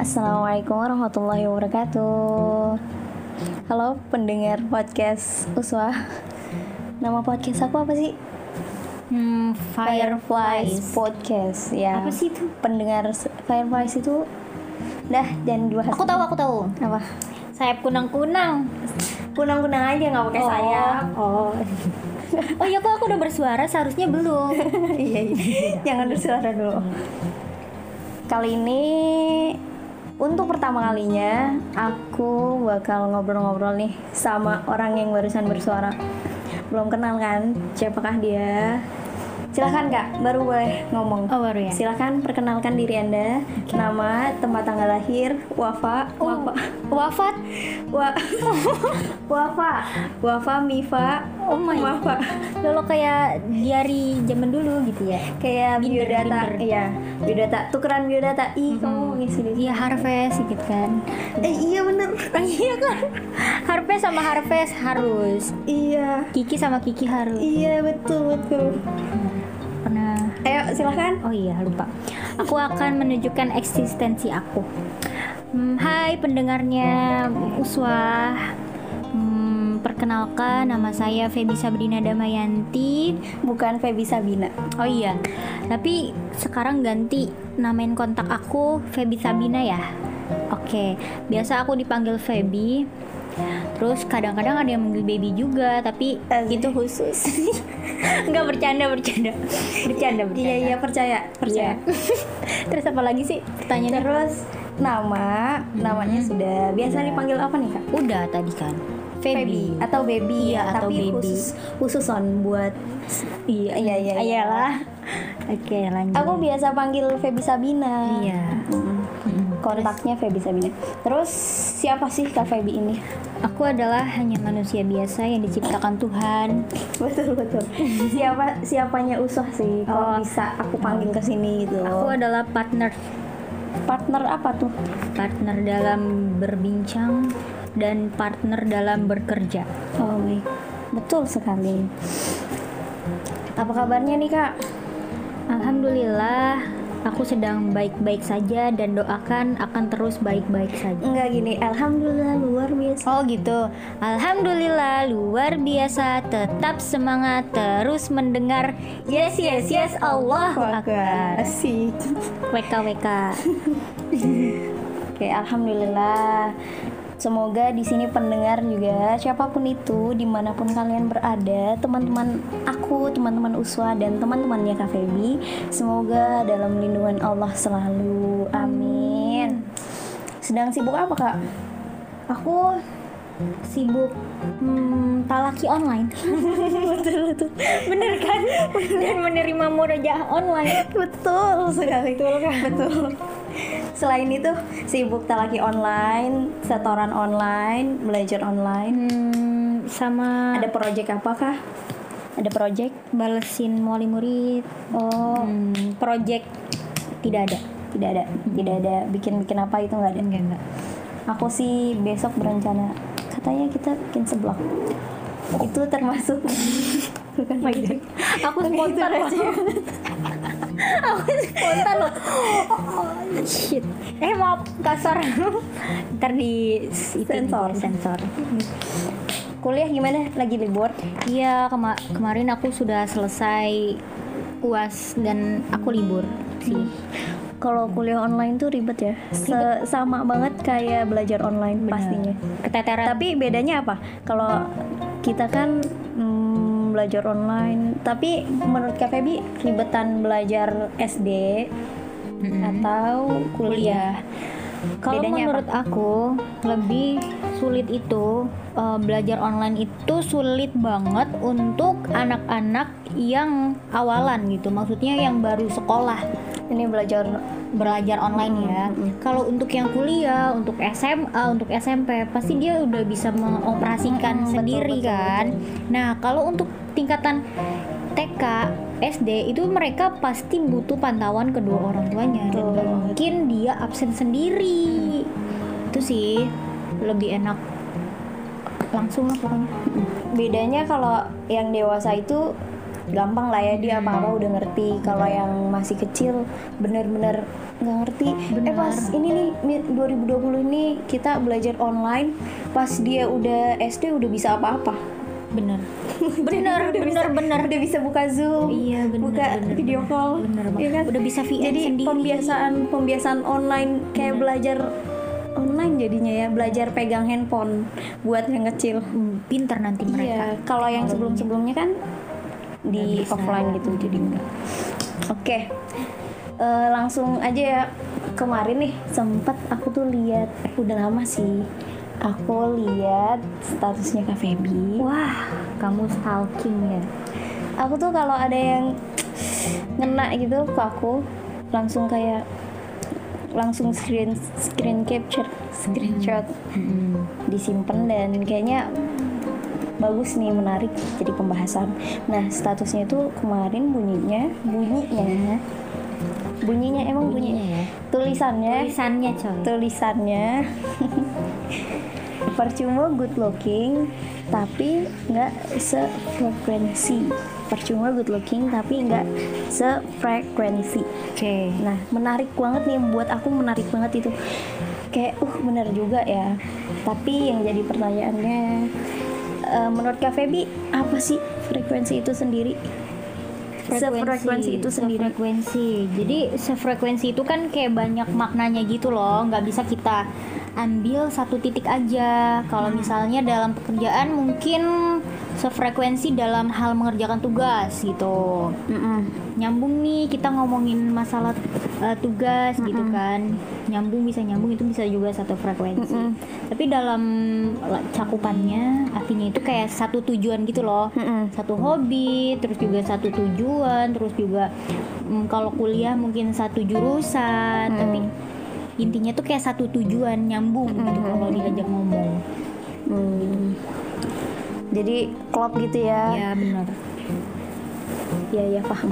[0.00, 2.80] Assalamualaikum warahmatullahi wabarakatuh
[3.68, 5.92] Halo pendengar podcast Uswa
[7.04, 8.16] Nama podcast aku apa sih?
[9.12, 12.00] Hmm, Fireflies Podcast ya.
[12.00, 12.48] Apa sih itu?
[12.64, 13.12] Pendengar
[13.44, 14.24] Fireflies itu
[15.12, 16.56] Dah jangan dibahas Aku tahu, aku tahu.
[16.80, 17.00] Apa?
[17.52, 18.72] Sayap kunang-kunang.
[19.36, 20.48] Kunang-kunang aja nggak pakai Oh.
[20.48, 21.52] sayap Oh.
[22.56, 24.48] Oh iya kok aku udah bersuara seharusnya belum.
[24.96, 26.80] Iya iya Jangan bersuara dulu
[28.32, 28.82] Kali ini
[30.20, 35.96] untuk pertama kalinya aku bakal ngobrol-ngobrol nih sama orang yang barusan bersuara.
[36.68, 37.56] Belum kenal kan?
[37.72, 38.84] Siapakah dia?
[39.50, 41.26] Silahkan kak, baru boleh ngomong.
[41.26, 41.72] Oh, baru ya?
[41.72, 43.42] Silahkan perkenalkan diri anda.
[43.68, 46.52] Nama, tempat tanggal lahir, wafa, wafa,
[46.86, 47.34] Wafat.
[47.88, 48.08] wa,
[49.32, 49.70] wafa,
[50.18, 51.74] wafa, mifa, Oh my.
[51.76, 52.22] wafa.
[52.60, 55.18] Lolo kayak diary zaman dulu gitu ya.
[55.36, 56.50] Kayak Binder, biodata, binder.
[56.60, 56.84] iya,
[57.18, 58.44] biodata, tukeran biodata.
[58.54, 61.02] Ih, kamu ngisi di Iya harvest gitu kan.
[61.40, 62.14] Eh iya bener.
[62.38, 62.96] iya kan.
[63.66, 65.44] Harvest sama harvest harus.
[65.64, 67.38] iya, Kiki sama Kiki harus.
[67.38, 68.78] iya betul betul.
[70.40, 71.20] Ayo silahkan.
[71.20, 71.84] Oh iya lupa.
[72.40, 74.64] Aku akan menunjukkan eksistensi aku.
[75.52, 77.26] Hmm, hai pendengarnya
[77.60, 78.56] Uswah.
[79.10, 83.18] Hmm, perkenalkan nama saya Feby Sabrina Damayanti.
[83.44, 84.48] Bukan Feby Sabina.
[84.80, 85.18] Oh iya.
[85.68, 87.28] Tapi sekarang ganti
[87.60, 89.80] namain kontak aku Feby Sabina ya.
[90.54, 90.96] Oke.
[91.28, 92.86] Biasa aku dipanggil Feby.
[93.74, 96.52] Terus kadang-kadang ada yang manggil baby juga, tapi Asik.
[96.52, 97.18] itu khusus.
[98.28, 99.32] Enggak bercanda, bercanda.
[99.84, 100.40] Bercanda, bercanda.
[100.40, 101.72] Iya iya percaya percaya.
[102.70, 103.98] Terus apa lagi sih pertanyaannya?
[103.98, 104.34] Terus
[104.76, 105.26] nama
[105.72, 107.84] namanya sudah biasa dipanggil apa nih kak?
[107.90, 108.74] Udah tadi kan.
[109.20, 109.76] Feby.
[109.76, 111.12] atau baby Iya, atau tapi baby.
[111.12, 112.72] khusus khusus on buat
[113.44, 114.14] Iya, Iya, iya, iya.
[114.18, 114.72] Iyalah.
[115.44, 116.16] Oke, lanjut.
[116.16, 118.16] aku biasa panggil Feby Sabina.
[118.16, 118.64] Iya.
[118.70, 118.89] Mm.
[119.70, 120.70] Kontaknya Feby Sabina.
[121.00, 121.30] Terus
[121.78, 122.94] siapa sih kak Feby ini?
[123.40, 126.48] Aku adalah hanya manusia biasa yang diciptakan Tuhan.
[126.98, 127.62] betul betul.
[128.10, 129.86] Siapa siapanya Usah sih?
[129.86, 130.18] Kok Oh.
[130.18, 131.80] bisa aku panggil ke sini gitu?
[131.80, 132.92] Aku adalah partner
[133.86, 134.70] partner apa tuh?
[135.14, 136.00] partner dalam
[136.36, 137.30] berbincang
[137.72, 139.64] dan partner dalam bekerja.
[139.96, 140.44] Oh baik,
[140.90, 141.86] betul sekali.
[143.54, 144.52] Apa kabarnya nih kak?
[145.50, 146.62] Alhamdulillah,
[147.04, 151.00] aku sedang baik-baik saja dan doakan akan terus baik-baik saja.
[151.00, 153.04] Enggak gini, alhamdulillah luar biasa.
[153.08, 153.58] Oh gitu.
[154.00, 156.24] Alhamdulillah luar biasa.
[156.28, 158.76] Tetap semangat terus mendengar.
[159.08, 161.40] Yes yes yes Allah Akbar.
[161.40, 161.96] Asik.
[162.52, 163.08] WK WK.
[165.14, 166.56] Oke, alhamdulillah.
[167.20, 173.12] Semoga di sini pendengar juga siapa pun itu di mana pun kalian berada, teman-teman aku,
[173.12, 175.36] teman-teman Uswa dan teman-temannya Kak Feby,
[175.68, 178.48] semoga dalam lindungan Allah selalu.
[178.56, 179.68] Amin.
[180.40, 181.36] Sedang sibuk apa kak?
[182.32, 182.80] Aku
[183.68, 184.16] sibuk
[184.64, 186.08] hmm, talaki online.
[186.96, 187.50] betul betul.
[187.84, 188.40] Bener kan?
[188.96, 190.88] Dan menerima murojaah online.
[190.88, 192.16] Betul sekali.
[192.16, 193.12] Betul Betul.
[194.00, 194.48] Selain itu
[194.88, 198.96] sibuk talaki online, setoran online, belajar online.
[198.96, 201.56] Hmm, sama Ada proyek apa kah?
[202.32, 202.88] Ada proyek?
[203.12, 204.64] balesin wali murid.
[204.96, 206.48] Oh, Hmm, project
[207.20, 207.60] tidak ada.
[207.90, 208.24] tidak ada,
[208.54, 210.20] tidak ada bikin-bikin apa itu nggak ada.
[210.22, 210.62] Enggak enggak.
[211.28, 212.96] Aku sih besok berencana
[213.28, 214.56] katanya kita bikin seblak.
[215.60, 216.40] Itu termasuk
[217.36, 218.00] bukan gitu.
[218.48, 219.38] Aku spontan aja.
[220.80, 222.12] Aku spontan loh.
[222.70, 223.08] Oh,
[223.42, 223.84] shit.
[224.16, 225.20] Eh maaf kasar.
[226.16, 227.72] Ntar di Sensor.
[227.74, 228.18] sensor.
[229.60, 230.32] Kuliah gimana?
[230.32, 230.88] Lagi libur?
[231.24, 233.96] Iya kema- kemarin aku sudah selesai
[234.60, 236.24] uas dan aku libur
[236.60, 236.88] sih.
[237.56, 239.14] Kalau kuliah online tuh ribet ya.
[239.30, 242.32] Se- sama banget kayak belajar online pastinya.
[242.64, 243.06] Keteteran.
[243.10, 244.00] Tapi bedanya apa?
[244.24, 244.64] Kalau
[245.20, 245.84] kita kan
[247.00, 251.64] belajar online, tapi menurut Kak Feby ribetan belajar SD
[252.44, 254.20] atau kuliah?
[255.00, 256.36] Kalau Bedanya menurut aku
[256.68, 257.24] lebih
[257.56, 258.44] sulit itu
[258.76, 264.68] eh, belajar online itu sulit banget untuk anak-anak yang awalan gitu.
[264.68, 266.20] Maksudnya yang baru sekolah
[266.70, 267.26] Ini belajar
[267.74, 268.84] belajar online ya.
[269.18, 274.98] Kalau untuk yang kuliah, untuk SMA, untuk SMP pasti dia udah bisa mengoperasikan betul, sendiri
[275.02, 275.44] betul, kan.
[275.90, 277.42] Nah, kalau untuk tingkatan
[278.14, 278.42] TK,
[279.00, 282.76] SD itu mereka pasti butuh pantauan kedua orang tuanya dan Betul.
[282.76, 285.24] gak mungkin dia absen sendiri.
[285.90, 286.44] Itu sih
[287.00, 287.56] lebih enak
[288.90, 289.70] langsung lah pokoknya.
[290.34, 292.52] bedanya kalau yang dewasa itu
[293.10, 294.98] gampang lah ya dia apa apa udah ngerti.
[295.00, 296.46] Kalau yang masih kecil
[296.76, 297.44] bener-bener
[297.76, 298.28] nggak ngerti.
[298.60, 300.26] Eh pas ini nih mi- 2020
[300.62, 302.32] ini kita belajar online.
[302.70, 304.94] Pas dia udah SD udah bisa apa-apa.
[305.50, 305.82] Bener
[306.46, 310.08] bener Udah bener bisa- bener udah bisa buka zoom Iya, bener, buka bener, video bener.
[310.08, 310.78] call Bener banget.
[310.78, 311.04] Iya kan?
[311.06, 312.06] Udah bisa VN jadi sendiri.
[312.06, 314.78] pembiasaan pembiasaan online kayak belajar
[315.52, 317.90] online jadinya ya belajar pegang handphone
[318.20, 319.02] buat yang kecil.
[319.02, 320.22] Hmm, pinter nanti mereka.
[320.22, 321.90] Iya, kalau yang sebelum-sebelumnya kan
[322.82, 323.36] di bisa.
[323.36, 324.46] offline gitu jadi enggak.
[325.28, 325.58] Oke.
[326.60, 327.82] Eh, langsung aja ya.
[328.36, 331.64] Kemarin nih sempet aku tuh lihat udah lama sih.
[332.20, 335.00] Aku lihat statusnya Kak Feby.
[335.00, 335.48] wah
[335.80, 337.02] kamu stalking ya
[337.80, 338.92] Aku tuh kalau ada yang
[339.96, 341.24] ngena gitu ke aku
[341.72, 342.44] langsung kayak
[343.56, 346.44] langsung screen screen capture, screenshot
[346.76, 347.24] Hmm.
[347.48, 348.86] disimpan dan kayaknya
[350.00, 351.92] bagus nih menarik jadi pembahasan.
[352.26, 355.60] Nah statusnya itu kemarin bunyinya bunyinya
[356.60, 357.84] bunyinya emang bunyinya Bunyinya ya?
[358.12, 358.76] tulisannya.
[358.88, 359.56] Tulisannya coy.
[359.64, 360.46] Tulisannya.
[362.58, 364.08] Percuma good looking
[364.50, 367.30] tapi nggak sefrekuensi
[367.70, 369.22] percuma good looking tapi nggak
[369.70, 371.56] sefrekuensi oke.
[371.86, 374.30] Nah, menarik banget nih buat aku menarik banget itu.
[375.14, 376.58] Kayak uh bener juga ya.
[377.06, 378.60] Tapi yang jadi pertanyaannya
[379.70, 381.38] eh, menurut Kak Feby apa sih
[381.70, 382.74] frekuensi itu sendiri?
[383.90, 385.18] Sefrekuensi itu sendiri.
[385.26, 385.88] Sefrekuensi.
[386.14, 389.42] Jadi sefrekuensi itu kan kayak banyak maknanya gitu loh.
[389.50, 390.30] Nggak bisa kita
[390.78, 392.62] ambil satu titik aja.
[392.70, 394.82] Kalau misalnya dalam pekerjaan mungkin
[395.58, 398.70] sefrekuensi dalam hal mengerjakan tugas gitu.
[398.86, 399.26] Mm-mm.
[399.58, 401.52] Nyambung nih kita ngomongin masalah
[402.00, 403.54] uh, tugas gitu kan.
[403.86, 406.10] Nyambung bisa nyambung itu bisa juga satu frekuensi.
[406.10, 406.30] Mm-mm.
[406.72, 407.22] Tapi dalam
[407.84, 411.52] la- cakupannya artinya itu kayak satu tujuan gitu loh Mm-mm.
[411.52, 414.72] satu hobi, terus juga satu tujuan, terus juga
[415.28, 418.18] mm, kalau kuliah mungkin satu jurusan, tapi
[419.00, 422.32] intinya tuh kayak satu tujuan nyambung gitu kalau diajak ngomong.
[423.10, 423.74] Hmm.
[424.90, 426.36] Jadi klop gitu ya?
[426.36, 426.86] Ya benar.
[428.50, 429.10] Iya ya paham.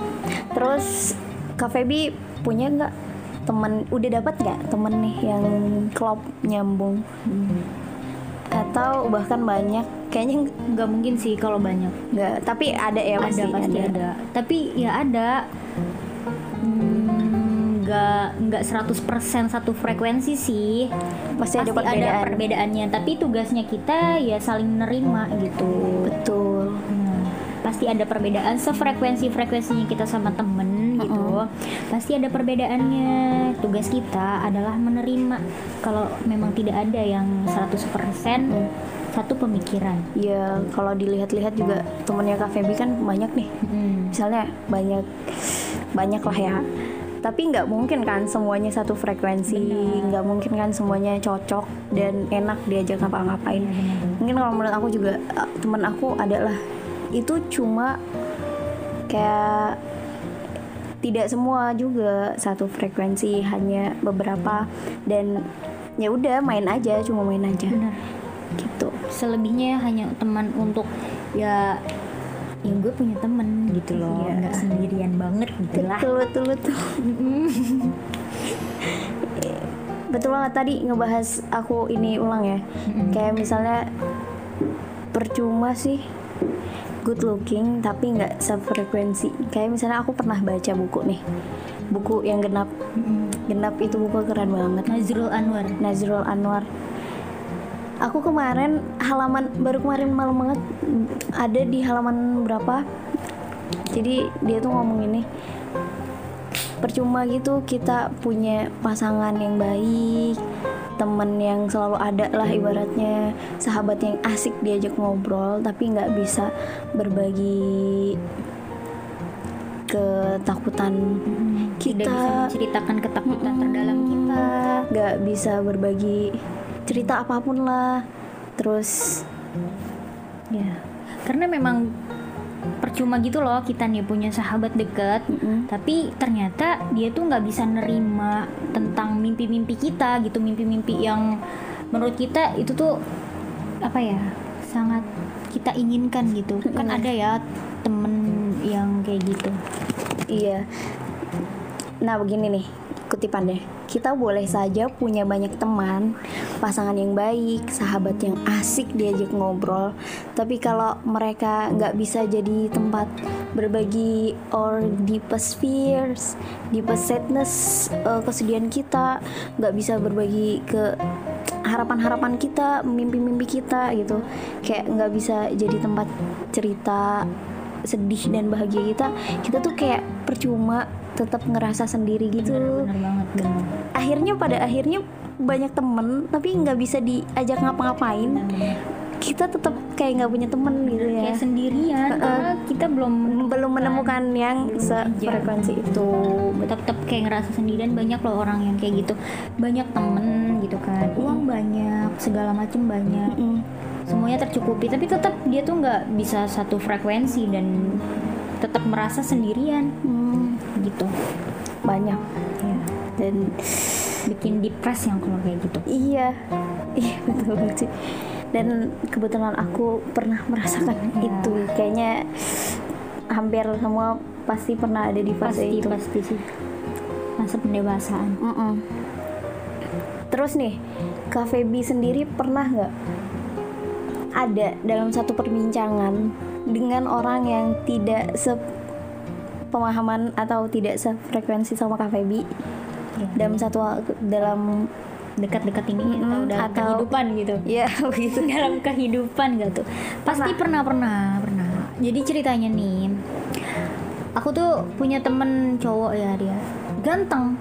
[0.55, 1.17] Terus
[1.59, 2.93] Kak Feby punya nggak
[3.45, 5.45] temen udah dapat nggak temen nih yang
[5.97, 7.01] klop nyambung
[8.49, 11.93] atau bahkan banyak kayaknya Nggak mungkin sih kalau banyak.
[12.17, 14.09] nggak tapi ada ya pasti ada pasti ada.
[14.33, 15.29] Tapi ya ada.
[16.65, 20.89] Hmm, Nggak nggak 100% satu frekuensi sih.
[21.41, 22.85] pasti ada Pasti perbedaan perbedaannya.
[22.93, 25.69] Tapi tugasnya kita ya saling menerima gitu.
[26.05, 27.25] betul Nah,
[27.65, 30.69] pasti ada perbedaan sefrekuensi frekuensinya kita sama temen
[31.93, 33.11] pasti ada perbedaannya.
[33.63, 35.39] Tugas kita adalah menerima.
[35.85, 38.51] Kalau memang tidak ada yang 100%
[39.13, 39.99] satu pemikiran.
[40.15, 43.49] Ya kalau dilihat-lihat juga temennya Kak Feby kan banyak nih.
[43.67, 45.05] Hmm, misalnya banyak
[45.93, 46.57] banyak lah ya.
[47.19, 49.59] Tapi nggak mungkin kan semuanya satu frekuensi.
[50.07, 53.65] Nggak mungkin kan semuanya cocok dan enak diajak ngapa-ngapain.
[54.23, 56.55] Mungkin kalau menurut aku juga eh, temen aku adalah
[57.11, 57.99] itu cuma
[59.09, 59.81] kayak
[60.99, 62.35] tidak semua juga.
[62.37, 64.67] Satu frekuensi hanya beberapa.
[65.07, 65.43] Dan
[65.99, 67.69] ya udah main aja cuma main aja.
[67.71, 67.95] Benar.
[68.59, 68.89] Gitu.
[69.13, 70.87] Selebihnya hanya teman untuk
[71.37, 71.79] ya
[72.67, 74.27] ya gue punya temen gitu loh.
[74.27, 74.35] Iya.
[74.43, 75.99] nggak sendirian banget gitu lah.
[76.03, 76.77] Betul betul betul.
[80.09, 80.53] Betul banget.
[80.57, 82.59] Tadi ngebahas aku ini ulang ya.
[83.15, 83.87] Kayak misalnya
[85.15, 86.03] percuma sih
[87.07, 89.33] good looking tapi nggak sefrekuensi.
[89.49, 91.21] Kayak misalnya aku pernah baca buku nih.
[91.89, 92.69] Buku yang genap.
[93.49, 94.85] Genap itu buku keren banget.
[94.89, 95.67] Nazrul Anwar.
[95.81, 96.65] Nazrul Anwar.
[97.99, 100.61] Aku kemarin halaman baru kemarin malam banget
[101.35, 102.87] ada di halaman berapa?
[103.91, 105.23] Jadi dia tuh ngomong ini
[106.79, 110.39] percuma gitu kita punya pasangan yang baik
[110.99, 113.33] temen yang selalu ada lah ibaratnya.
[113.63, 116.51] Sahabat yang asik diajak ngobrol tapi nggak bisa
[116.93, 118.19] berbagi
[119.89, 120.93] ketakutan
[121.81, 122.13] tidak kita.
[122.13, 124.45] bisa menceritakan ketakutan terdalam kita.
[124.93, 126.21] Nggak bisa berbagi
[126.85, 128.05] cerita apa pun lah.
[128.59, 129.23] Terus
[130.49, 130.81] Ya,
[131.29, 131.93] karena memang
[132.83, 137.63] percuma gitu loh kita nih punya sahabat deket, mm-mm, tapi ternyata dia tuh nggak bisa
[137.67, 141.39] nerima tentang mimpi-mimpi kita gitu, mimpi-mimpi yang
[141.95, 142.99] menurut kita itu tuh
[143.79, 144.21] apa ya
[144.67, 145.07] sangat
[145.55, 146.59] kita inginkan gitu.
[146.75, 147.39] Kan ada ya
[147.87, 149.51] temen yang kayak gitu.
[150.29, 150.67] iya.
[152.03, 152.67] Nah begini nih
[153.09, 156.13] kutipannya kita boleh saja punya banyak teman,
[156.61, 159.97] pasangan yang baik, sahabat yang asik diajak ngobrol.
[160.37, 163.09] Tapi kalau mereka nggak bisa jadi tempat
[163.57, 166.37] berbagi or deepest fears,
[166.69, 167.53] deepest sadness,
[167.91, 169.25] eh, kesedihan kita,
[169.57, 170.93] nggak bisa berbagi ke
[171.65, 174.21] harapan-harapan kita, mimpi-mimpi kita gitu,
[174.61, 176.09] kayak nggak bisa jadi tempat
[176.53, 177.25] cerita
[177.85, 179.07] sedih dan bahagia kita,
[179.45, 182.55] kita tuh kayak percuma tetap ngerasa sendiri gitu.
[182.55, 183.53] Bener banget bener.
[183.91, 184.99] akhirnya pada akhirnya
[185.39, 188.47] banyak temen tapi nggak bisa diajak ngapa-ngapain.
[189.19, 191.23] Kita tetap kayak nggak punya temen gitu ya.
[191.27, 193.15] Kayak sendirian karena kita belum
[193.51, 196.11] belum menemukan yang sefrekuensi itu.
[196.63, 199.15] tetap tetap kayak ngerasa sendirian banyak loh orang yang kayak gitu.
[199.59, 203.35] Banyak temen gitu kan uang banyak segala macem banyak.
[203.35, 203.59] Mm.
[204.09, 208.01] Semuanya tercukupi tapi tetap dia tuh nggak bisa satu frekuensi dan
[208.59, 209.93] tetap merasa sendirian.
[210.03, 211.07] Hmm, gitu.
[211.87, 212.21] Banyak.
[212.59, 212.79] Ya.
[213.19, 213.51] dan
[214.31, 215.79] bikin depres yang kalau kayak gitu.
[215.87, 216.29] Iya.
[216.95, 217.91] Iya betul banget sih.
[218.55, 218.67] Dan
[219.11, 221.53] kebetulan aku pernah merasakan itu.
[221.75, 222.27] Kayaknya
[223.29, 224.17] hampir semua
[224.49, 225.89] pasti pernah ada di fase pasti itu.
[225.91, 226.41] pasti sih.
[227.39, 228.31] Masa pendewasaan.
[228.39, 228.73] Mm-mm.
[230.29, 230.79] Terus nih,
[231.33, 232.93] Kak Feby sendiri pernah nggak
[234.31, 236.33] ada dalam satu perbincangan
[236.65, 242.45] dengan orang yang tidak sepemahaman atau tidak sefrekuensi sama Kak Feby
[243.15, 243.27] Ya.
[243.35, 243.83] dalam satu
[244.23, 244.87] dalam
[245.35, 247.55] dekat-dekat ini atau Mm-mm, dalam atau- kehidupan gitu.
[247.67, 248.39] Ya begitu.
[248.45, 249.87] Dalam kehidupan gak tuh?
[250.23, 251.67] Pasti pernah pernah pernah.
[251.99, 253.11] Jadi ceritanya nih
[254.35, 256.55] aku tuh punya temen cowok ya dia.
[257.03, 257.59] Ganteng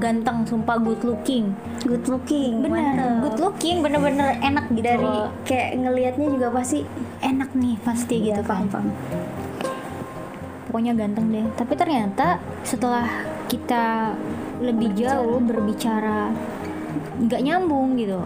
[0.00, 1.52] ganteng sumpah good looking.
[1.84, 2.96] Good looking bener.
[2.96, 3.20] mantap.
[3.22, 5.28] good looking bener-bener enak gitu dari loh.
[5.44, 6.78] kayak ngelihatnya juga pasti
[7.20, 8.64] enak nih pasti Iya, gitu kan.
[8.64, 8.88] paham, paham.
[10.66, 11.46] pokoknya ganteng deh.
[11.52, 12.26] Tapi ternyata
[12.62, 13.06] setelah
[13.46, 14.14] kita
[14.60, 16.30] lebih jauh berbicara
[17.20, 18.22] nggak nyambung gitu.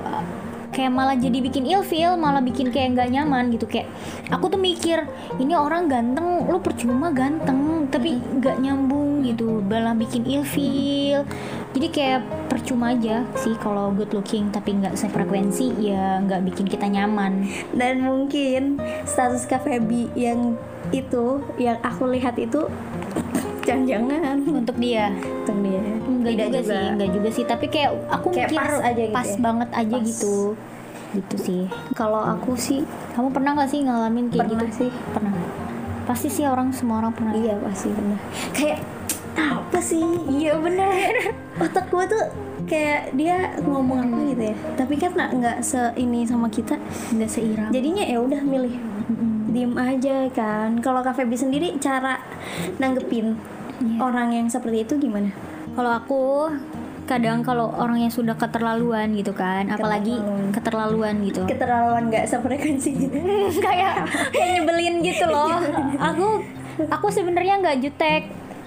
[0.68, 3.64] Kayak malah jadi bikin ilfeel malah bikin kayak nggak nyaman gitu.
[3.64, 3.88] Kayak
[4.28, 5.06] aku tuh mikir
[5.38, 11.24] ini orang ganteng lu percuma ganteng tapi nggak nyambung gitu malah bikin ilfeel
[11.72, 16.86] jadi kayak percuma aja sih kalau good looking tapi nggak sefrekuensi ya nggak bikin kita
[16.86, 20.54] nyaman dan mungkin status Kak Feby yang
[20.92, 22.68] itu yang aku lihat itu
[23.64, 25.80] jangan-jangan untuk dia Untung dia
[26.24, 27.44] Enggak Tidak juga, sih, enggak juga sih.
[27.44, 29.36] Tapi kayak aku Kayak mikir pas aja gitu pas ya?
[29.40, 30.04] banget aja Pas.
[30.08, 30.36] gitu.
[31.12, 31.62] Gitu sih.
[31.92, 32.80] Kalau aku sih
[33.12, 34.76] Kamu pernah nggak sih ngalamin kayak Pernah gitu?
[34.84, 34.90] sih.
[35.12, 35.32] Pernah.
[36.04, 37.32] Pasti sih orang semua orang pernah.
[37.32, 38.18] iya pasti pernah.
[38.52, 38.78] Kayak
[39.34, 40.02] apa sih?
[40.30, 41.34] Iya bener.
[41.58, 42.24] Otak gue tuh
[42.64, 44.56] kayak dia ngomong apa gitu ya.
[44.74, 46.78] Tapi kan nggak nggak se ini sama kita.
[47.10, 47.70] Enggak seirama.
[47.70, 48.74] Jadinya ya udah milih
[49.50, 50.78] diem aja kan.
[50.80, 52.18] Kalau Kak Feby sendiri cara
[52.78, 53.34] nanggepin
[53.74, 53.98] Iya.
[53.98, 55.34] orang yang seperti itu gimana?
[55.74, 56.22] Kalau aku
[57.04, 60.16] kadang kalau orang yang sudah keterlaluan gitu kan, apalagi
[60.54, 61.42] keterlaluan gitu.
[61.44, 63.10] Keterlaluan nggak sefrekuensi
[63.66, 65.58] kayak kayak nyebelin gitu loh.
[66.14, 66.40] aku
[66.86, 68.22] aku sebenarnya nggak jutek,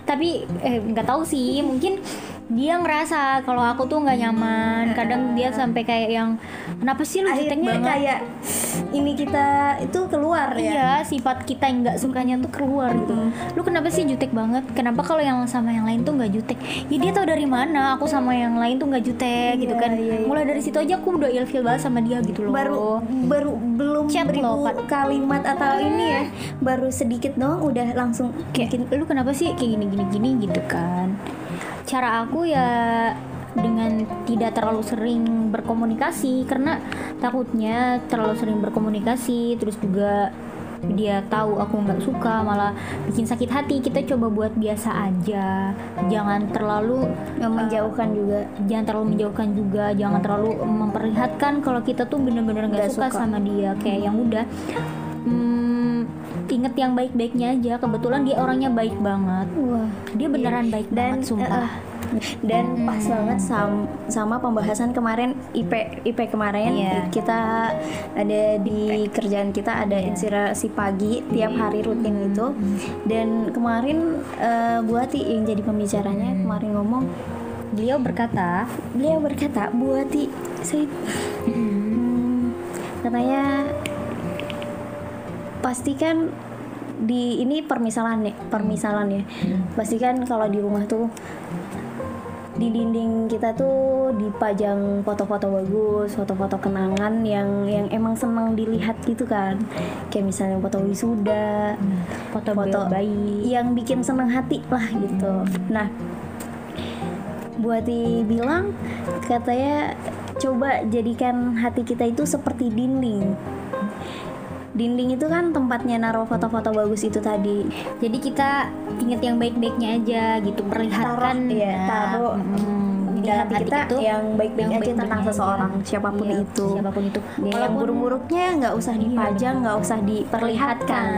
[0.08, 2.00] tapi eh nggak tahu sih, mungkin
[2.48, 4.96] dia ngerasa kalau aku tuh nggak nyaman.
[4.96, 6.30] Kadang dia sampai kayak yang
[6.80, 7.84] kenapa sih lu jutek banget?
[7.84, 8.20] kayak
[8.96, 9.48] ini kita
[9.84, 10.72] itu keluar ya.
[10.72, 13.16] Iya, sifat kita yang nggak sukanya tuh keluar gitu.
[13.52, 14.64] Lu kenapa sih jutek banget?
[14.72, 16.58] Kenapa kalau yang sama yang lain tuh nggak jutek?
[16.88, 19.92] Ya dia tahu dari mana aku sama yang lain tuh nggak jutek gitu Iya, kan.
[20.00, 20.28] iya, iya.
[20.28, 22.54] Mulai dari situ aja aku udah ilfil banget sama dia gitu loh.
[22.56, 22.88] baru
[23.28, 24.88] baru belum Chat beribu loh, Pak.
[24.88, 26.22] kalimat atau ini ya
[26.58, 31.07] baru sedikit doang udah langsung kayak lu kenapa sih kayak gini gini gini gitu kan
[31.88, 32.68] cara aku ya
[33.58, 36.78] dengan tidak terlalu sering berkomunikasi karena
[37.18, 40.30] takutnya terlalu sering berkomunikasi terus juga
[40.94, 42.70] dia tahu aku nggak suka malah
[43.10, 43.82] bikin sakit hati.
[43.82, 45.74] Kita coba buat biasa aja.
[46.06, 47.10] Jangan terlalu
[47.42, 48.46] yang menjauhkan juga.
[48.70, 49.86] jangan terlalu menjauhkan juga.
[49.98, 53.26] Jangan terlalu memperlihatkan kalau kita tuh bener-bener nggak Nggak suka, suka.
[53.26, 53.74] sama dia.
[53.82, 54.46] Kayak yang udah
[55.26, 55.87] hmm,
[56.50, 57.74] inget yang baik-baiknya aja.
[57.78, 59.48] Kebetulan dia orangnya baik banget.
[59.58, 59.88] Wah.
[60.12, 61.48] Dia beneran baik dan banget sumpah.
[61.50, 61.72] eh,
[62.42, 65.74] dan pas banget sam- sama pembahasan kemarin IP
[66.04, 67.12] IP kemarin Iya.
[67.12, 67.40] kita
[68.14, 72.48] ada di kerjaan kita ada inspirasi pagi tiap hari rutin itu.
[73.04, 73.98] Dan kemarin
[74.38, 77.04] eh, Bu Ati yang jadi pembicaranya kemarin ngomong
[77.70, 80.88] beliau berkata beliau berkata Bu Ati saya
[81.44, 82.56] Hmm,
[83.02, 83.68] katanya
[85.68, 86.32] pastikan
[87.04, 89.24] di ini permisalan ya permisalan ya
[89.76, 91.12] pastikan kalau di rumah tuh
[92.58, 99.30] di dinding kita tuh dipajang foto-foto bagus, foto-foto kenangan yang yang emang senang dilihat gitu
[99.30, 99.62] kan.
[100.10, 101.78] Kayak misalnya foto wisuda,
[102.34, 105.46] foto, foto bayi yang bikin seneng hati lah gitu.
[105.70, 105.86] Nah,
[107.58, 108.74] Buati bilang
[109.26, 109.98] katanya
[110.38, 113.38] coba jadikan hati kita itu seperti dinding.
[114.78, 117.66] Dinding itu kan tempatnya naruh foto-foto bagus itu tadi.
[117.98, 121.82] Jadi kita inget yang baik-baiknya aja gitu, perlihatkan Taruh, iya, ya.
[121.84, 122.34] taruh.
[122.38, 122.86] Mm,
[123.18, 125.28] Di dalam hati kita itu yang baik-baik aja baik-baiknya tentang aja.
[125.28, 126.68] seseorang, siapa pun Iya, itu.
[126.70, 127.20] Siapa pun itu.
[127.40, 131.14] Yang Walaupun- buruk-buruknya nggak usah Iya, dipajang, nggak usah diperlihatkan.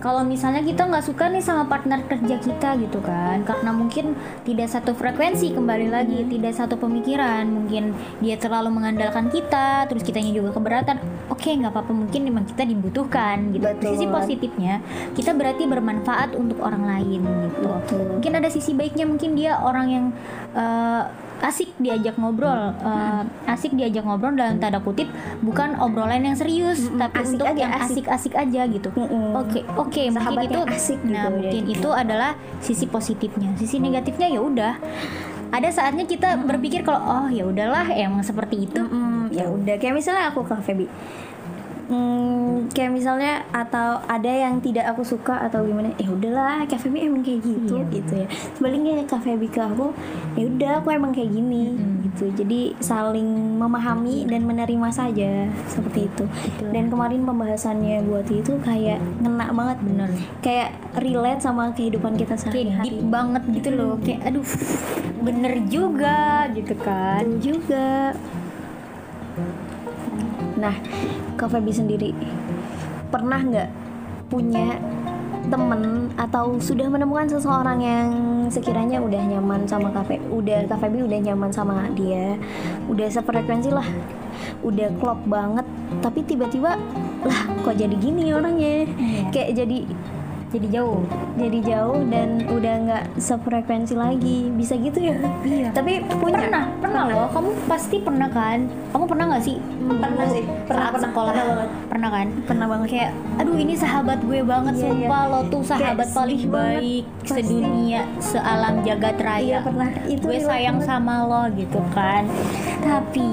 [0.00, 4.16] Kalau misalnya kita nggak suka nih sama partner kerja kita gitu kan, karena mungkin
[4.48, 7.92] tidak satu frekuensi kembali lagi, tidak satu pemikiran, mungkin
[8.24, 10.96] dia terlalu mengandalkan kita, terus kitanya juga keberatan.
[11.28, 13.68] Oke, nggak apa-apa, mungkin memang kita dibutuhkan gitu.
[13.68, 13.92] Betul.
[13.92, 14.80] Sisi positifnya,
[15.12, 17.68] kita berarti bermanfaat untuk orang lain gitu.
[17.68, 18.02] Betul.
[18.16, 20.04] Mungkin ada sisi baiknya, mungkin dia orang yang
[20.56, 25.08] eh, asik diajak ngobrol, eh, asik diajak ngobrol dalam tanda kutip,
[25.40, 28.04] bukan obrolan yang serius, Mm-mm, tapi asik untuk aja, yang asik.
[28.06, 28.88] asik-asik aja gitu.
[28.92, 31.30] Oke, oke, mungkin Sahabat itu yang asik gitu Nah, ya.
[31.32, 33.50] mungkin itu adalah sisi positifnya.
[33.56, 34.74] Sisi negatifnya ya udah.
[35.50, 38.78] Ada saatnya kita berpikir kalau oh ya udahlah emang seperti itu.
[38.80, 40.86] Mm, ya udah kayak misalnya aku ke Feby
[41.90, 47.02] Hmm, kayak misalnya atau ada yang tidak aku suka atau gimana ya udahlah Kak Feby
[47.02, 47.90] emang kayak gitu Iya.
[47.90, 49.90] gitu ya sebaliknya Kak Feby ke aku
[50.32, 51.74] ya udah aku emang kayak gini
[52.06, 53.26] gitu jadi saling
[53.58, 56.24] memahami dan menerima saja seperti itu
[56.70, 60.10] dan kemarin pembahasannya buat itu kayak ngena banget Bener.
[60.38, 63.94] kayak relate sama kehidupan kita Kayak sehari-hari deep banget gitu loh.
[63.98, 64.46] Kayak aduh,
[65.20, 66.18] bener juga
[66.50, 67.22] gitu kan.
[67.26, 68.14] Betul juga.
[70.60, 70.76] Nah,
[71.40, 72.12] Kak Feby sendiri
[73.08, 73.68] pernah nggak
[74.28, 74.76] punya
[75.50, 78.08] temen atau sudah menemukan seseorang yang
[78.52, 82.36] sekiranya udah nyaman sama Kak Feby, udah Kak Feby udah nyaman sama dia,
[82.86, 83.88] udah sefrekuensi lah,
[84.60, 85.64] udah klop banget,
[86.04, 86.76] tapi tiba-tiba
[87.24, 89.32] lah kok jadi gini orangnya, Iya.
[89.32, 89.78] kayak jadi
[90.50, 90.98] Jadi jauh.
[91.38, 95.14] jadi jauh dan udah nggak sefrekuensi lagi, bisa gitu ya?
[95.46, 95.70] Iya.
[95.70, 97.28] Tapi punya Pernah, pernah loh.
[97.30, 98.66] Kamu pasti pernah kan?
[98.90, 99.56] Kamu pernah nggak sih?
[99.80, 100.44] pernah Dulu sih.
[100.66, 101.06] Pernah, saat pernah.
[101.06, 101.30] sekolah.
[101.30, 101.68] Pernah banget.
[101.86, 102.26] Pernah kan?
[102.50, 102.86] Pernah banget.
[102.90, 105.30] Kayak, aduh ini sahabat gue banget Iya, sumpah iya.
[105.30, 106.74] lo tuh Kayak sahabat paling sedih banget.
[106.74, 107.30] baik Pasti.
[107.30, 109.46] sedunia, sealam jagat raya.
[109.46, 109.88] Iya, pernah.
[110.04, 110.90] Itu gue sayang banget.
[110.90, 112.22] sama lo gitu kan.
[112.80, 113.30] Tapi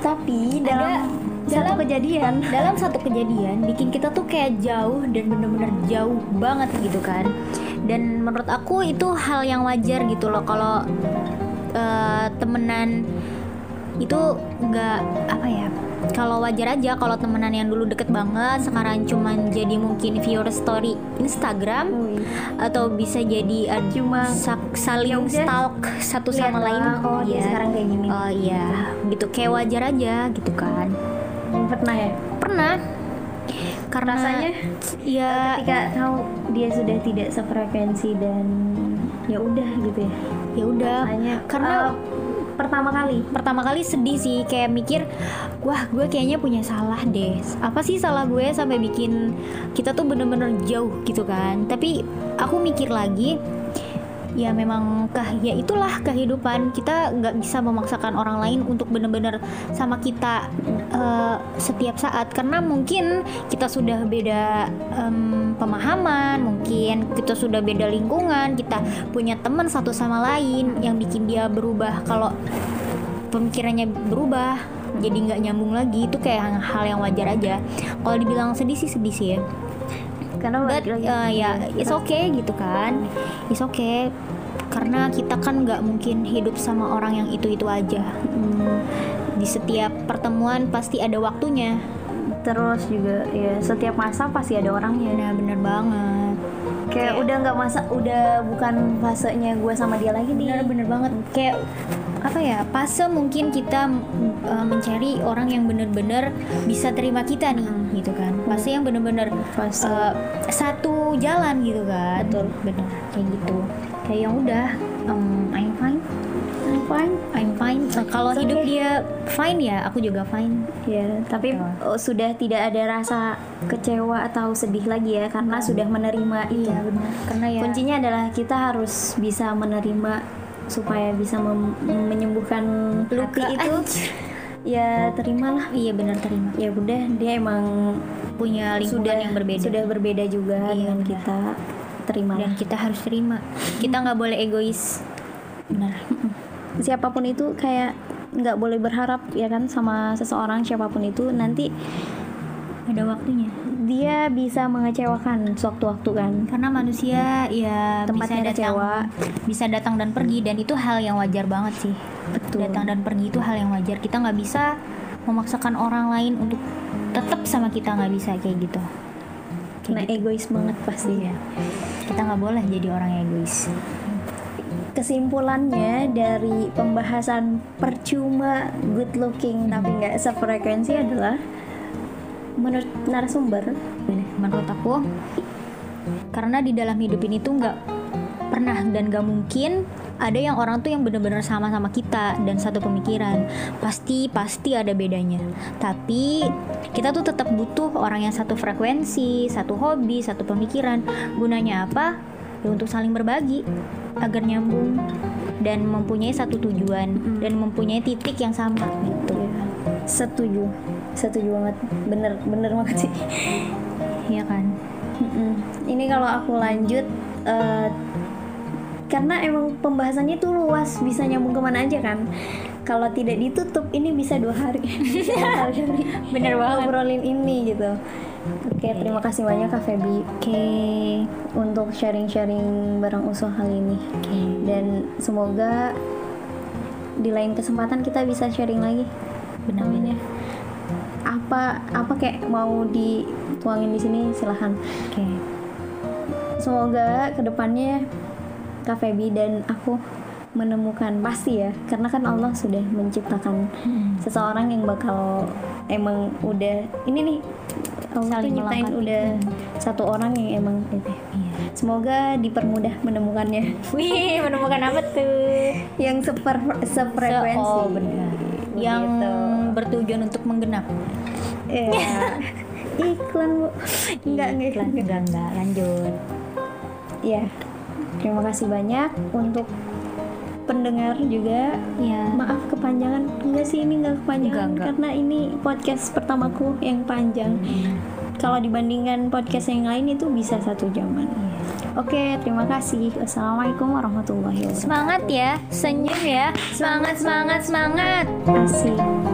[0.00, 1.04] tapi Ada
[1.40, 6.68] dalam satu kejadian dalam satu kejadian bikin kita tuh kayak jauh dan bener-bener jauh banget
[6.80, 7.24] gitu kan
[7.84, 10.84] dan menurut aku itu hal yang wajar gitu loh kalau
[11.72, 13.06] eh, temenan
[13.96, 14.16] itu
[14.60, 14.98] nggak
[15.28, 15.68] apa ya
[16.16, 20.96] kalau wajar aja kalau temenan yang dulu deket banget sekarang cuman jadi mungkin viewer story
[21.20, 22.24] Instagram Wih.
[22.56, 24.24] atau bisa jadi ad- Cuma
[24.72, 27.40] saling ya stalk satu sama lain oh, Iya.
[27.44, 28.08] sekarang kayak gini.
[28.08, 28.64] oh iya
[29.12, 30.88] gitu kayak wajar aja gitu kan
[31.70, 32.10] pernah ya?
[32.42, 32.74] Pernah.
[33.90, 34.50] Karena Rasanya?
[35.02, 36.16] ya ketika tahu
[36.54, 38.46] dia sudah tidak sefrekuensi dan
[39.26, 40.12] ya udah gitu ya?
[40.54, 40.98] Ya udah.
[41.50, 41.90] Karena eh,
[42.54, 43.18] pertama kali?
[43.34, 45.02] Pertama kali sedih sih kayak mikir
[45.66, 47.42] wah gue kayaknya punya salah deh.
[47.58, 49.34] Apa sih salah gue sampai bikin
[49.74, 51.66] kita tuh bener-bener jauh gitu kan?
[51.66, 52.06] Tapi
[52.38, 53.38] aku mikir lagi
[54.38, 56.74] ya memang kah ya itulah kehidupan.
[56.74, 59.38] Kita nggak bisa memaksakan orang lain untuk bener-bener
[59.74, 60.50] sama kita
[60.92, 62.30] eh, setiap saat.
[62.30, 68.80] Karena mungkin kita sudah beda em, pemahaman mungkin kita sudah beda lingkungan kita
[69.12, 72.02] punya teman satu sama lain yang bikin dia berubah.
[72.06, 72.32] Kalau
[73.30, 74.58] pemikirannya berubah
[75.00, 77.62] jadi nggak nyambung lagi itu kayak hal yang wajar aja.
[78.02, 79.40] Kalau dibilang sedih sih sedih sih ya
[80.40, 83.06] karena but uh, ya it's okay gitu kan.
[83.52, 84.08] It's okay.
[84.70, 88.02] Karena kita kan nggak mungkin hidup sama orang yang itu itu aja.
[88.32, 88.82] Hmm,
[89.36, 91.76] di setiap pertemuan pasti ada waktunya.
[92.40, 95.12] Terus juga ya setiap masa pasti ada orangnya.
[95.12, 96.36] Nah bener banget.
[96.90, 100.46] Kayak udah nggak masa udah bukan fasenya gue sama dia lagi nih.
[100.48, 101.12] Bener bener banget.
[101.36, 101.56] Kayak
[102.20, 103.88] apa ya fase mungkin kita
[104.44, 106.32] uh, mencari orang yang bener-bener
[106.68, 109.88] bisa terima kita nih gitu kan fase yang bener-bener Fase.
[109.88, 110.12] uh,
[110.52, 113.56] satu jalan gitu kan betul bener kayak gitu
[114.04, 114.68] kayak yang udah
[115.08, 116.00] um, I'm fine
[116.70, 117.80] I'm fine I'm fine
[118.12, 118.68] kalau It's hidup okay.
[118.68, 118.88] dia
[119.32, 121.86] fine ya aku juga fine Ya, tapi Betul.
[121.86, 123.36] oh, sudah tidak ada rasa
[123.68, 126.66] kecewa atau sedih lagi ya karena sudah menerima itu.
[126.66, 127.10] Iya, benar.
[127.28, 130.39] Karena ya Kuncinya adalah kita harus bisa menerima
[130.70, 131.36] supaya bisa
[131.82, 132.62] menyembuhkan
[133.06, 133.74] Luka, hati itu.
[134.60, 135.72] Ya terimalah.
[135.72, 137.96] iya benar terima Ya udah dia emang
[138.36, 141.08] punya lingkungan sudah yang berbeda Sudah berbeda juga Iya, dengan benar.
[141.08, 141.38] kita.
[142.02, 142.34] Terima.
[142.34, 143.38] dan kita harus terima
[143.78, 144.98] kita nggak boleh egois
[145.66, 145.94] benar
[146.78, 147.94] Siapa pun itu kayak
[148.30, 151.70] nggak boleh berharap ya kan sama seseorang siapa pun itu nanti
[152.90, 153.48] ada waktunya?
[153.86, 156.32] Dia bisa mengecewakan sewaktu-waktu kan.
[156.46, 158.92] Karena manusia ya Tempatnya bisa datang kecewa.
[159.46, 161.94] bisa datang dan pergi dan itu hal yang wajar banget sih.
[162.30, 162.68] Betul.
[162.68, 163.98] Datang dan pergi itu hal yang wajar.
[163.98, 164.78] Kita nggak bisa
[165.26, 166.60] memaksakan orang lain untuk
[167.10, 168.80] tetap sama kita nggak bisa kayak gitu.
[169.90, 171.14] Nah egois banget pasti.
[171.26, 171.34] Ya
[172.06, 173.66] kita nggak boleh jadi orang yang egois.
[174.90, 181.38] Kesimpulannya dari pembahasan percuma good looking tapi nggak sefrekuensi adalah
[182.60, 183.72] menurut narasumber
[184.36, 185.00] menurut aku
[186.30, 187.76] karena di dalam hidup ini tuh nggak
[188.50, 189.86] pernah dan gak mungkin
[190.20, 193.48] ada yang orang tuh yang bener-bener sama sama kita dan satu pemikiran.
[193.80, 195.40] Pasti pasti ada bedanya.
[195.80, 196.44] Tapi
[196.92, 201.00] kita tuh tetap butuh orang yang satu frekuensi satu hobi satu pemikiran.
[201.40, 202.20] Gunanya apa?
[202.60, 203.64] Ya untuk saling berbagi
[204.20, 205.00] agar nyambung
[205.64, 209.48] dan mempunyai satu tujuan dan mempunyai titik yang sama gitu.
[210.04, 210.68] Setuju
[211.14, 213.12] setuju banget bener bener banget sih
[214.28, 214.64] ya kan
[215.20, 215.52] Mm-mm.
[215.84, 217.04] Ini kalau aku lanjut
[217.44, 217.88] eh,
[219.04, 222.24] karena emang pembahasannya tuh luas bisa nyambung ke mana aja kan.
[222.88, 224.80] Kalau tidak ditutup ini bisa dua hari.
[226.32, 226.76] Bener banget.
[226.80, 228.00] ngobrolin ini gitu.
[228.72, 230.64] Oke terima kasih banyak Kak Feby oke
[231.52, 234.00] untuk sharing-sharing bareng usul kali ini.
[234.00, 234.84] oke Dan
[235.20, 235.92] semoga
[237.20, 239.04] di lain kesempatan kita bisa sharing lagi.
[239.68, 240.18] benar Amin ya.
[241.30, 244.74] Apa apa kayak mau dituangin di sini silahkan.
[244.74, 245.24] oke
[246.58, 248.04] Semoga ke depannya
[248.82, 249.96] Kak Feby dan aku
[250.50, 254.18] menemukan pasti ya karena kan Allah sudah menciptakan Hmm.
[254.18, 255.46] seseorang yang bakal
[255.86, 257.38] emang udah ini nih
[258.10, 259.24] Allah tuh nyiptain udah
[259.78, 261.50] satu orang yang emang itu Iya.
[261.70, 265.70] semoga dipermudah menemukannya Wih, menemukan apa tuh?
[265.96, 268.34] yang seper sefrekuensi Oh, benar.
[268.74, 269.02] Yang
[269.70, 270.84] Bertujuan untuk menggenap.
[271.70, 272.38] Iya.
[273.00, 273.68] iklan bu
[274.26, 275.50] enggak enggak Iklan, enggak enggak.
[275.56, 276.14] Lanjut.
[277.20, 277.42] ya
[278.20, 279.66] terima kasih banyak untuk
[280.64, 282.30] pendengar juga Ya.
[282.30, 284.86] Maaf kepanjangan Enggak sih ini enggak kepanjangan Enggak, enggak.
[284.94, 287.58] Karena ini podcast pertamaku yang panjang
[288.38, 291.26] Kalau dibandingkan podcast yang lain itu bisa satu jaman
[291.98, 296.54] Oke terima kasih Assalamualaikum warahmatullahi wabarakatuh Semangat ya, senyum ya.
[296.70, 298.24] Semangat, semangat, semangat.
[298.46, 299.29] Asik